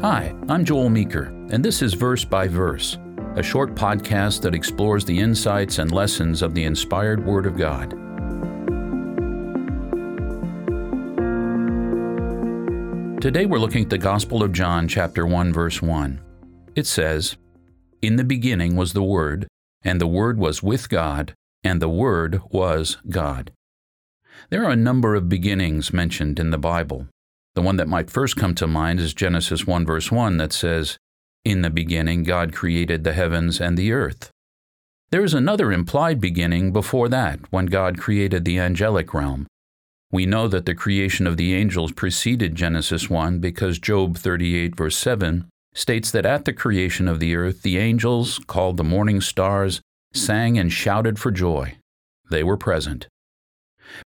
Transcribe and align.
Hi, 0.00 0.34
I'm 0.48 0.64
Joel 0.64 0.88
Meeker, 0.88 1.26
and 1.50 1.64
this 1.64 1.80
is 1.80 1.94
Verse 1.94 2.24
by 2.24 2.48
Verse, 2.48 2.98
a 3.36 3.42
short 3.42 3.76
podcast 3.76 4.42
that 4.42 4.54
explores 4.54 5.04
the 5.04 5.16
insights 5.16 5.78
and 5.78 5.92
lessons 5.92 6.42
of 6.42 6.54
the 6.54 6.64
inspired 6.64 7.24
Word 7.24 7.46
of 7.46 7.56
God. 7.56 7.90
Today 13.20 13.46
we're 13.46 13.58
looking 13.58 13.84
at 13.84 13.90
the 13.90 13.98
Gospel 13.98 14.42
of 14.42 14.52
John, 14.52 14.88
chapter 14.88 15.24
1, 15.24 15.52
verse 15.52 15.80
1. 15.80 16.20
It 16.74 16.88
says, 16.88 17.36
In 18.00 18.16
the 18.16 18.24
beginning 18.24 18.74
was 18.74 18.94
the 18.94 19.04
Word, 19.04 19.46
and 19.84 20.00
the 20.00 20.08
Word 20.08 20.36
was 20.36 20.64
with 20.64 20.88
God, 20.88 21.34
and 21.62 21.80
the 21.80 21.88
Word 21.88 22.40
was 22.50 22.96
God. 23.08 23.52
There 24.50 24.64
are 24.64 24.72
a 24.72 24.76
number 24.76 25.14
of 25.14 25.28
beginnings 25.28 25.92
mentioned 25.92 26.40
in 26.40 26.50
the 26.50 26.58
Bible, 26.58 27.06
the 27.54 27.62
one 27.62 27.76
that 27.76 27.88
might 27.88 28.10
first 28.10 28.36
come 28.36 28.54
to 28.54 28.66
mind 28.66 29.00
is 29.00 29.14
Genesis 29.14 29.66
1, 29.66 29.84
verse 29.84 30.10
1, 30.10 30.38
that 30.38 30.52
says, 30.52 30.96
In 31.44 31.62
the 31.62 31.70
beginning, 31.70 32.22
God 32.22 32.54
created 32.54 33.04
the 33.04 33.12
heavens 33.12 33.60
and 33.60 33.76
the 33.76 33.92
earth. 33.92 34.30
There 35.10 35.24
is 35.24 35.34
another 35.34 35.70
implied 35.70 36.20
beginning 36.20 36.72
before 36.72 37.08
that, 37.10 37.40
when 37.50 37.66
God 37.66 37.98
created 37.98 38.44
the 38.44 38.58
angelic 38.58 39.12
realm. 39.12 39.46
We 40.10 40.24
know 40.24 40.48
that 40.48 40.64
the 40.64 40.74
creation 40.74 41.26
of 41.26 41.36
the 41.36 41.54
angels 41.54 41.92
preceded 41.92 42.54
Genesis 42.54 43.10
1 43.10 43.38
because 43.38 43.78
Job 43.78 44.16
38, 44.16 44.74
verse 44.74 44.96
7, 44.96 45.48
states 45.74 46.10
that 46.10 46.26
at 46.26 46.44
the 46.44 46.52
creation 46.52 47.08
of 47.08 47.20
the 47.20 47.36
earth, 47.36 47.62
the 47.62 47.78
angels, 47.78 48.38
called 48.46 48.76
the 48.78 48.84
morning 48.84 49.20
stars, 49.20 49.80
sang 50.14 50.58
and 50.58 50.72
shouted 50.72 51.18
for 51.18 51.30
joy. 51.30 51.76
They 52.30 52.42
were 52.42 52.56
present. 52.56 53.08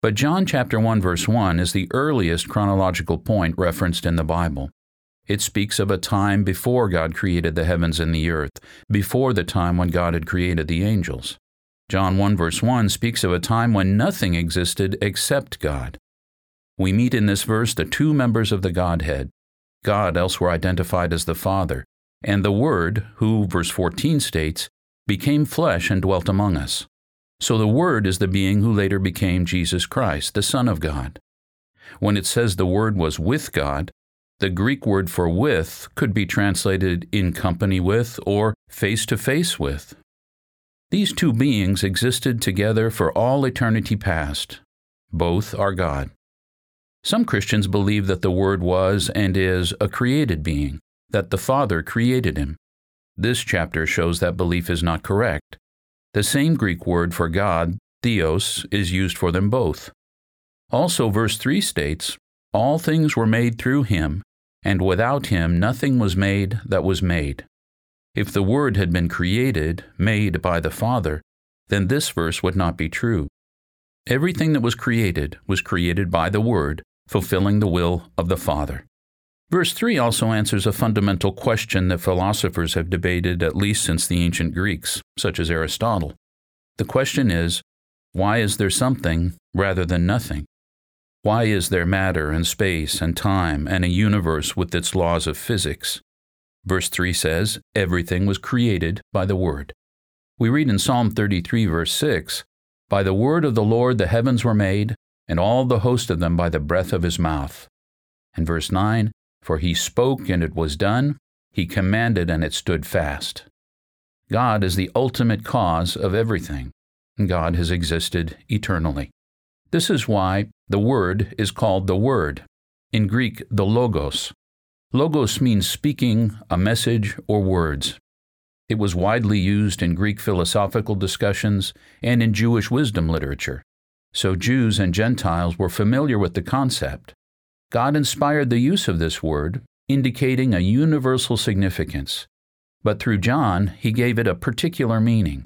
But 0.01 0.15
John 0.15 0.45
chapter 0.45 0.79
1 0.79 1.01
verse 1.01 1.27
1 1.27 1.59
is 1.59 1.73
the 1.73 1.87
earliest 1.91 2.49
chronological 2.49 3.17
point 3.17 3.55
referenced 3.57 4.05
in 4.05 4.15
the 4.15 4.23
Bible. 4.23 4.69
It 5.27 5.41
speaks 5.41 5.79
of 5.79 5.89
a 5.89 5.97
time 5.97 6.43
before 6.43 6.87
God 6.87 7.15
created 7.15 7.55
the 7.55 7.65
heavens 7.65 7.99
and 7.99 8.13
the 8.13 8.29
earth, 8.29 8.59
before 8.91 9.33
the 9.33 9.43
time 9.43 9.77
when 9.77 9.87
God 9.87 10.13
had 10.13 10.27
created 10.27 10.67
the 10.67 10.83
angels. 10.83 11.37
John 11.89 12.17
1 12.17 12.37
verse 12.37 12.61
1 12.61 12.89
speaks 12.89 13.23
of 13.23 13.31
a 13.33 13.39
time 13.39 13.73
when 13.73 13.97
nothing 13.97 14.35
existed 14.35 14.97
except 15.01 15.59
God. 15.59 15.97
We 16.77 16.91
meet 16.91 17.13
in 17.13 17.25
this 17.25 17.43
verse 17.43 17.73
the 17.73 17.85
two 17.85 18.13
members 18.13 18.51
of 18.51 18.61
the 18.61 18.71
Godhead, 18.71 19.29
God 19.83 20.17
elsewhere 20.17 20.49
identified 20.49 21.13
as 21.13 21.25
the 21.25 21.35
Father, 21.35 21.85
and 22.23 22.43
the 22.43 22.51
Word, 22.51 23.05
who, 23.15 23.45
verse 23.45 23.69
14 23.69 24.19
states, 24.19 24.67
became 25.07 25.45
flesh 25.45 25.89
and 25.91 26.01
dwelt 26.01 26.27
among 26.27 26.57
us. 26.57 26.87
So 27.45 27.59
the 27.59 27.67
Word 27.67 28.07
is 28.07 28.17
the 28.17 28.27
being 28.27 28.63
who 28.63 28.73
later 28.73 28.97
became 28.97 29.45
Jesus 29.45 29.85
Christ, 29.85 30.33
the 30.33 30.41
Son 30.41 30.67
of 30.67 30.79
God. 30.79 31.19
When 31.99 32.17
it 32.17 32.25
says 32.25 32.55
the 32.55 32.65
Word 32.65 32.97
was 32.97 33.19
with 33.19 33.51
God, 33.51 33.91
the 34.39 34.49
Greek 34.49 34.87
word 34.87 35.11
for 35.11 35.29
with 35.29 35.87
could 35.93 36.11
be 36.11 36.25
translated 36.25 37.07
in 37.11 37.33
company 37.33 37.79
with 37.79 38.19
or 38.25 38.55
face 38.67 39.05
to 39.05 39.15
face 39.15 39.59
with. 39.59 39.93
These 40.89 41.13
two 41.13 41.31
beings 41.31 41.83
existed 41.83 42.41
together 42.41 42.89
for 42.89 43.15
all 43.15 43.45
eternity 43.45 43.95
past. 43.95 44.61
Both 45.13 45.53
are 45.53 45.73
God. 45.73 46.09
Some 47.03 47.25
Christians 47.25 47.67
believe 47.67 48.07
that 48.07 48.23
the 48.23 48.31
Word 48.31 48.63
was 48.63 49.11
and 49.13 49.37
is 49.37 49.71
a 49.79 49.87
created 49.87 50.41
being, 50.41 50.79
that 51.11 51.29
the 51.29 51.37
Father 51.37 51.83
created 51.83 52.37
him. 52.37 52.57
This 53.15 53.41
chapter 53.41 53.85
shows 53.85 54.19
that 54.19 54.35
belief 54.35 54.67
is 54.67 54.81
not 54.81 55.03
correct. 55.03 55.59
The 56.15 56.23
same 56.23 56.55
Greek 56.55 56.87
word 56.87 57.13
for 57.13 57.27
God, 57.27 57.77
theos, 58.01 58.65
is 58.71 58.93
used 58.93 59.17
for 59.17 59.33
them 59.33 59.49
both. 59.49 59.91
Also, 60.71 61.09
verse 61.09 61.37
3 61.37 61.59
states, 61.59 62.17
All 62.53 62.79
things 62.79 63.17
were 63.17 63.25
made 63.25 63.59
through 63.59 63.83
him, 63.83 64.23
and 64.63 64.81
without 64.81 65.25
him 65.25 65.59
nothing 65.59 65.99
was 65.99 66.15
made 66.15 66.61
that 66.65 66.85
was 66.85 67.01
made. 67.01 67.43
If 68.15 68.31
the 68.31 68.43
Word 68.43 68.77
had 68.77 68.93
been 68.93 69.09
created, 69.09 69.83
made 69.97 70.41
by 70.41 70.61
the 70.61 70.71
Father, 70.71 71.21
then 71.67 71.89
this 71.89 72.09
verse 72.11 72.41
would 72.41 72.55
not 72.55 72.77
be 72.77 72.87
true. 72.87 73.27
Everything 74.07 74.53
that 74.53 74.61
was 74.61 74.73
created 74.73 75.37
was 75.47 75.59
created 75.59 76.09
by 76.09 76.29
the 76.29 76.39
Word, 76.39 76.81
fulfilling 77.09 77.59
the 77.59 77.67
will 77.67 78.03
of 78.17 78.29
the 78.29 78.37
Father. 78.37 78.85
Verse 79.51 79.73
3 79.73 79.97
also 79.97 80.31
answers 80.31 80.65
a 80.65 80.71
fundamental 80.71 81.31
question 81.31 81.87
that 81.89 81.99
philosophers 81.99 82.73
have 82.73 82.89
debated 82.89 83.43
at 83.43 83.55
least 83.55 83.83
since 83.83 84.07
the 84.07 84.23
ancient 84.23 84.53
Greeks, 84.53 85.01
such 85.17 85.39
as 85.39 85.51
Aristotle. 85.51 86.13
The 86.77 86.85
question 86.85 87.29
is 87.29 87.61
why 88.11 88.37
is 88.37 88.57
there 88.57 88.69
something 88.69 89.33
rather 89.53 89.85
than 89.85 90.05
nothing? 90.05 90.45
Why 91.21 91.43
is 91.43 91.69
there 91.69 91.85
matter 91.85 92.31
and 92.31 92.45
space 92.45 93.01
and 93.01 93.15
time 93.15 93.67
and 93.67 93.83
a 93.83 93.89
universe 93.89 94.55
with 94.55 94.73
its 94.73 94.95
laws 94.95 95.27
of 95.27 95.37
physics? 95.37 96.01
Verse 96.65 96.89
3 96.89 97.13
says, 97.13 97.59
Everything 97.75 98.25
was 98.25 98.37
created 98.37 99.01
by 99.11 99.25
the 99.25 99.35
Word. 99.35 99.73
We 100.37 100.49
read 100.49 100.69
in 100.69 100.79
Psalm 100.79 101.11
33, 101.11 101.65
verse 101.65 101.93
6, 101.93 102.43
By 102.89 103.03
the 103.03 103.13
word 103.13 103.45
of 103.45 103.55
the 103.55 103.63
Lord 103.63 103.97
the 103.97 104.07
heavens 104.07 104.43
were 104.43 104.53
made, 104.53 104.93
and 105.29 105.39
all 105.39 105.63
the 105.63 105.79
host 105.79 106.09
of 106.09 106.19
them 106.19 106.35
by 106.35 106.49
the 106.49 106.59
breath 106.59 106.91
of 106.91 107.03
his 107.03 107.17
mouth. 107.17 107.67
And 108.35 108.45
verse 108.45 108.69
9, 108.69 109.11
for 109.45 109.59
he 109.59 109.75
spoke 109.75 110.27
and 110.27 110.41
it 110.41 110.55
was 110.55 110.75
done, 110.75 111.19
he 111.51 111.67
commanded 111.67 112.31
and 112.31 112.43
it 112.43 112.51
stood 112.51 112.83
fast. 112.83 113.45
God 114.31 114.63
is 114.63 114.75
the 114.75 114.89
ultimate 114.95 115.43
cause 115.43 115.95
of 115.95 116.15
everything. 116.15 116.71
God 117.23 117.55
has 117.55 117.69
existed 117.69 118.37
eternally. 118.49 119.11
This 119.69 119.91
is 119.91 120.07
why 120.07 120.47
the 120.67 120.79
Word 120.79 121.35
is 121.37 121.51
called 121.51 121.85
the 121.85 121.95
Word, 121.95 122.41
in 122.91 123.05
Greek, 123.05 123.43
the 123.51 123.65
Logos. 123.65 124.33
Logos 124.91 125.39
means 125.39 125.69
speaking, 125.69 126.35
a 126.49 126.57
message, 126.57 127.15
or 127.27 127.43
words. 127.43 127.99
It 128.67 128.79
was 128.79 128.95
widely 128.95 129.37
used 129.37 129.83
in 129.83 129.93
Greek 129.93 130.19
philosophical 130.19 130.95
discussions 130.95 131.71
and 132.01 132.23
in 132.23 132.33
Jewish 132.33 132.71
wisdom 132.71 133.07
literature, 133.07 133.61
so 134.11 134.35
Jews 134.35 134.79
and 134.79 134.91
Gentiles 134.91 135.59
were 135.59 135.69
familiar 135.69 136.17
with 136.17 136.33
the 136.33 136.41
concept. 136.41 137.13
God 137.75 137.97
inspired 137.97 138.49
the 138.49 138.59
use 138.59 138.87
of 138.87 138.99
this 138.99 139.21
word, 139.21 139.61
indicating 139.89 140.53
a 140.53 140.59
universal 140.59 141.35
significance, 141.35 142.25
but 142.85 143.01
through 143.01 143.17
John, 143.17 143.67
he 143.67 143.91
gave 143.91 144.17
it 144.17 144.27
a 144.27 144.33
particular 144.33 145.01
meaning. 145.01 145.43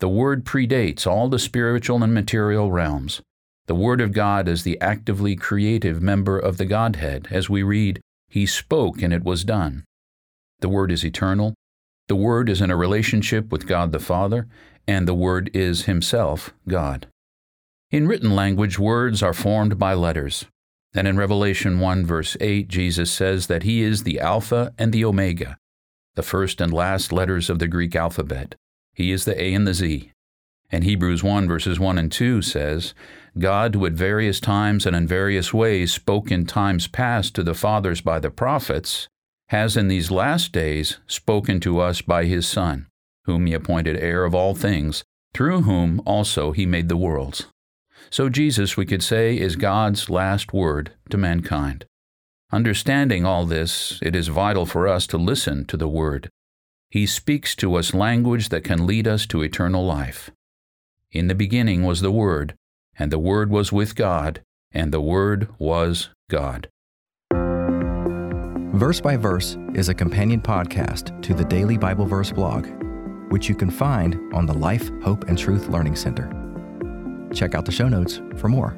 The 0.00 0.08
word 0.08 0.44
predates 0.44 1.06
all 1.06 1.28
the 1.28 1.38
spiritual 1.38 2.02
and 2.02 2.12
material 2.12 2.72
realms. 2.72 3.22
The 3.68 3.76
Word 3.76 4.00
of 4.00 4.10
God 4.10 4.48
is 4.48 4.64
the 4.64 4.80
actively 4.80 5.36
creative 5.36 6.02
member 6.02 6.36
of 6.36 6.56
the 6.56 6.64
Godhead, 6.64 7.28
as 7.30 7.48
we 7.48 7.62
read, 7.62 8.00
He 8.26 8.44
spoke 8.44 9.00
and 9.00 9.12
it 9.12 9.22
was 9.22 9.44
done. 9.44 9.84
The 10.58 10.68
Word 10.68 10.90
is 10.90 11.04
eternal. 11.04 11.54
The 12.08 12.16
Word 12.16 12.48
is 12.48 12.60
in 12.60 12.72
a 12.72 12.76
relationship 12.76 13.52
with 13.52 13.68
God 13.68 13.92
the 13.92 14.00
Father, 14.00 14.48
and 14.88 15.06
the 15.06 15.14
Word 15.14 15.52
is 15.54 15.84
Himself 15.84 16.52
God. 16.66 17.06
In 17.92 18.08
written 18.08 18.34
language, 18.34 18.76
words 18.76 19.22
are 19.22 19.32
formed 19.32 19.78
by 19.78 19.94
letters. 19.94 20.44
And 20.98 21.06
in 21.06 21.16
Revelation 21.16 21.78
1, 21.78 22.06
verse 22.06 22.36
8, 22.40 22.66
Jesus 22.66 23.08
says 23.08 23.46
that 23.46 23.62
He 23.62 23.82
is 23.82 24.02
the 24.02 24.18
Alpha 24.18 24.74
and 24.76 24.92
the 24.92 25.04
Omega, 25.04 25.56
the 26.16 26.24
first 26.24 26.60
and 26.60 26.72
last 26.72 27.12
letters 27.12 27.48
of 27.48 27.60
the 27.60 27.68
Greek 27.68 27.94
alphabet. 27.94 28.56
He 28.94 29.12
is 29.12 29.24
the 29.24 29.40
A 29.40 29.54
and 29.54 29.64
the 29.64 29.74
Z. 29.74 30.10
And 30.70 30.82
Hebrews 30.82 31.22
1, 31.22 31.46
verses 31.46 31.78
1 31.78 31.98
and 31.98 32.10
2 32.10 32.42
says, 32.42 32.94
God, 33.38 33.76
who 33.76 33.86
at 33.86 33.92
various 33.92 34.40
times 34.40 34.86
and 34.86 34.96
in 34.96 35.06
various 35.06 35.54
ways 35.54 35.94
spoke 35.94 36.32
in 36.32 36.46
times 36.46 36.88
past 36.88 37.32
to 37.36 37.44
the 37.44 37.54
fathers 37.54 38.00
by 38.00 38.18
the 38.18 38.32
prophets, 38.32 39.06
has 39.50 39.76
in 39.76 39.86
these 39.86 40.10
last 40.10 40.50
days 40.50 40.98
spoken 41.06 41.60
to 41.60 41.78
us 41.78 42.02
by 42.02 42.24
His 42.24 42.44
Son, 42.48 42.88
whom 43.24 43.46
He 43.46 43.54
appointed 43.54 43.96
heir 43.98 44.24
of 44.24 44.34
all 44.34 44.56
things, 44.56 45.04
through 45.32 45.62
whom 45.62 46.02
also 46.04 46.50
He 46.50 46.66
made 46.66 46.88
the 46.88 46.96
worlds. 46.96 47.46
So 48.10 48.28
Jesus, 48.28 48.76
we 48.76 48.86
could 48.86 49.02
say, 49.02 49.38
is 49.38 49.56
God's 49.56 50.08
last 50.08 50.52
word 50.52 50.92
to 51.10 51.16
mankind. 51.16 51.84
Understanding 52.50 53.26
all 53.26 53.44
this, 53.44 53.98
it 54.02 54.16
is 54.16 54.28
vital 54.28 54.64
for 54.64 54.88
us 54.88 55.06
to 55.08 55.18
listen 55.18 55.66
to 55.66 55.76
the 55.76 55.88
Word. 55.88 56.30
He 56.88 57.04
speaks 57.04 57.54
to 57.56 57.74
us 57.74 57.92
language 57.92 58.48
that 58.48 58.64
can 58.64 58.86
lead 58.86 59.06
us 59.06 59.26
to 59.26 59.42
eternal 59.42 59.84
life. 59.84 60.30
In 61.12 61.28
the 61.28 61.34
beginning 61.34 61.84
was 61.84 62.00
the 62.00 62.10
Word, 62.10 62.54
and 62.98 63.12
the 63.12 63.18
Word 63.18 63.50
was 63.50 63.70
with 63.70 63.94
God, 63.94 64.40
and 64.72 64.92
the 64.92 65.00
Word 65.00 65.48
was 65.58 66.08
God. 66.30 66.70
Verse 68.74 69.00
by 69.00 69.16
Verse 69.16 69.58
is 69.74 69.90
a 69.90 69.94
companion 69.94 70.40
podcast 70.40 71.20
to 71.22 71.34
the 71.34 71.44
Daily 71.44 71.76
Bible 71.76 72.06
Verse 72.06 72.32
blog, 72.32 72.66
which 73.30 73.50
you 73.50 73.54
can 73.54 73.70
find 73.70 74.18
on 74.32 74.46
the 74.46 74.54
Life, 74.54 74.90
Hope, 75.02 75.24
and 75.24 75.36
Truth 75.36 75.68
Learning 75.68 75.96
Center. 75.96 76.37
Check 77.32 77.54
out 77.54 77.64
the 77.64 77.72
show 77.72 77.88
notes 77.88 78.20
for 78.36 78.48
more. 78.48 78.76